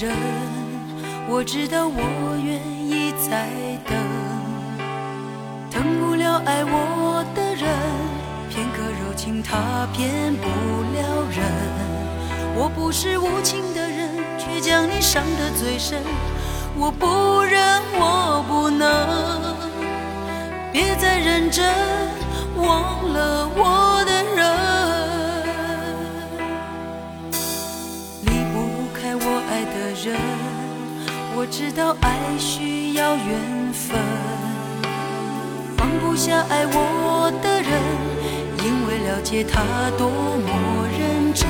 [0.00, 0.16] 人，
[1.28, 2.00] 我知道我
[2.42, 3.50] 愿意再
[3.84, 3.94] 等。
[5.70, 7.68] 疼不了爱我的人，
[8.48, 10.48] 片刻柔情他骗不
[10.96, 11.44] 了人。
[12.56, 14.08] 我不是无情的人，
[14.38, 16.02] 却将你伤得最深。
[16.78, 17.60] 我不忍，
[17.92, 18.88] 我不能，
[20.72, 21.74] 别再认真，
[22.56, 23.89] 忘了我
[30.02, 30.16] 人，
[31.36, 33.98] 我知道爱需要缘分，
[35.76, 37.70] 放不下爱我的人，
[38.64, 39.60] 因为了解他
[39.98, 40.48] 多么
[40.98, 41.46] 认真。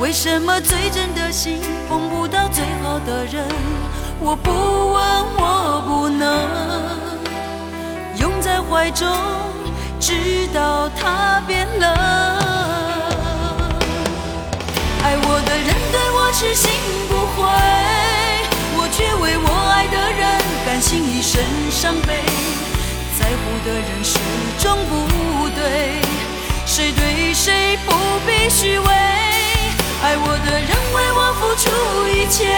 [0.00, 3.42] 为什么最真的心碰不到最好的人？
[4.18, 5.02] 我不问，
[5.38, 6.46] 我不能
[8.18, 9.08] 拥在怀中，
[9.98, 11.90] 直到他变冷。
[15.02, 16.79] 爱我的人对我痴心。
[17.40, 17.48] 会，
[18.76, 20.20] 我却为我爱的人
[20.66, 22.22] 甘心一生伤悲。
[23.18, 24.18] 在乎的人始
[24.58, 26.00] 终不对，
[26.66, 27.92] 谁对谁不
[28.26, 28.86] 必虚伪。
[30.02, 31.68] 爱我的人为我付出
[32.08, 32.48] 一切，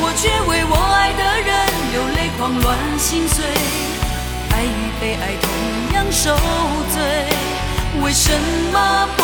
[0.00, 1.48] 我却为我爱的人
[1.92, 3.44] 流泪狂乱心碎。
[4.50, 5.44] 爱与被爱同
[5.94, 6.34] 样受
[6.92, 6.96] 罪，
[8.02, 8.32] 为什
[8.72, 9.22] 么不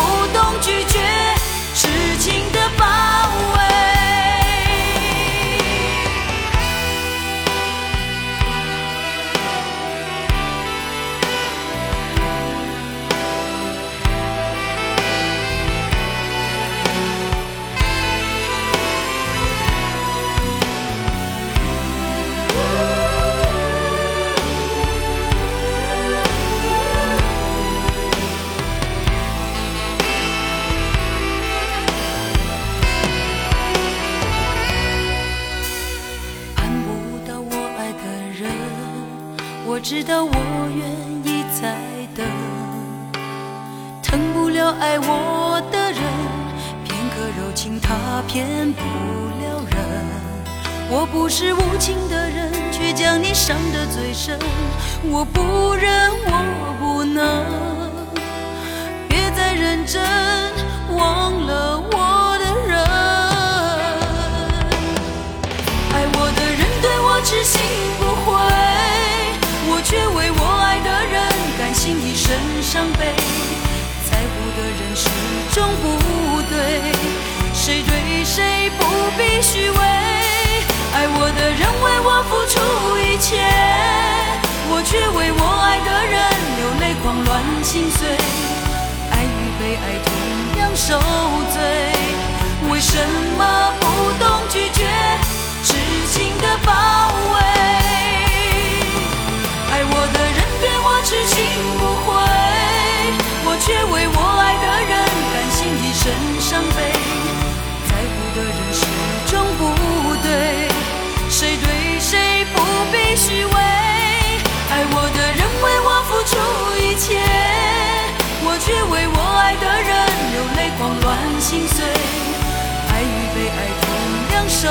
[39.83, 40.31] 知道我
[40.73, 40.89] 愿
[41.25, 41.75] 意再
[42.15, 42.25] 等，
[44.01, 46.01] 疼不了爱我的人，
[46.85, 49.77] 片刻柔情他骗不了人。
[50.89, 54.39] 我不是无情的人，却将你伤得最深。
[55.03, 57.43] 我不忍，我不能，
[59.09, 60.01] 别再认真，
[79.17, 79.77] 必虚伪。
[80.95, 82.55] 爱我的人为我付出
[82.97, 83.41] 一切，
[84.69, 86.15] 我却为我爱的人
[86.57, 87.31] 流泪狂乱
[87.63, 88.07] 心碎。
[89.11, 89.27] 爱与
[89.59, 90.07] 被爱同
[90.59, 90.99] 样受
[91.51, 91.57] 罪，
[92.69, 92.97] 为什
[93.37, 93.41] 么
[93.79, 93.83] 不
[94.23, 94.85] 懂拒绝
[95.63, 95.75] 痴
[96.11, 96.71] 情的包
[97.33, 97.35] 围？
[99.71, 101.35] 爱我的人对我痴心
[101.79, 102.11] 不悔，
[103.45, 104.91] 我却为我爱的人
[105.33, 106.01] 甘心一生
[106.39, 106.77] 伤悲。
[107.89, 108.62] 在乎的人
[121.43, 121.83] 心碎。
[121.85, 124.69] 爱与被爱同样受，